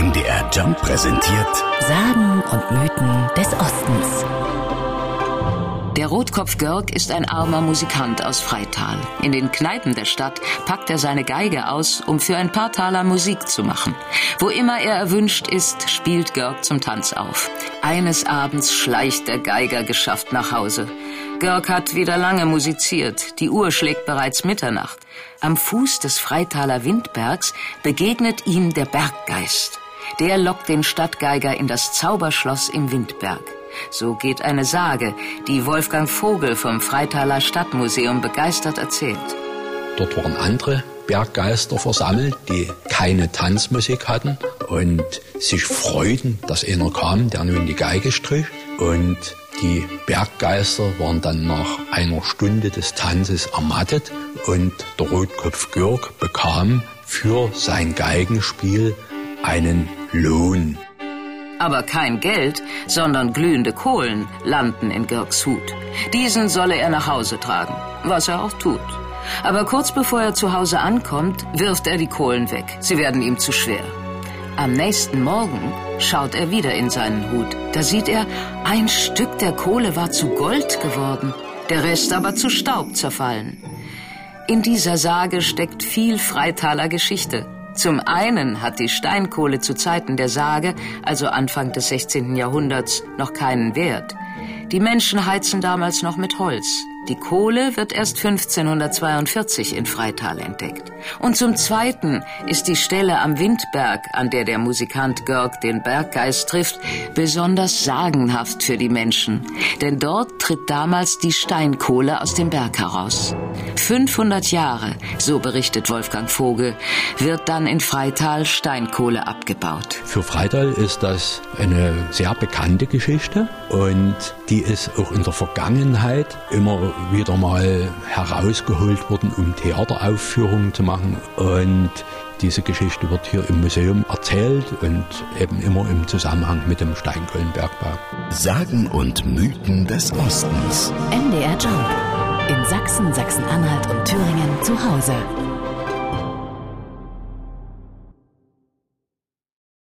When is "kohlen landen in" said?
63.72-65.06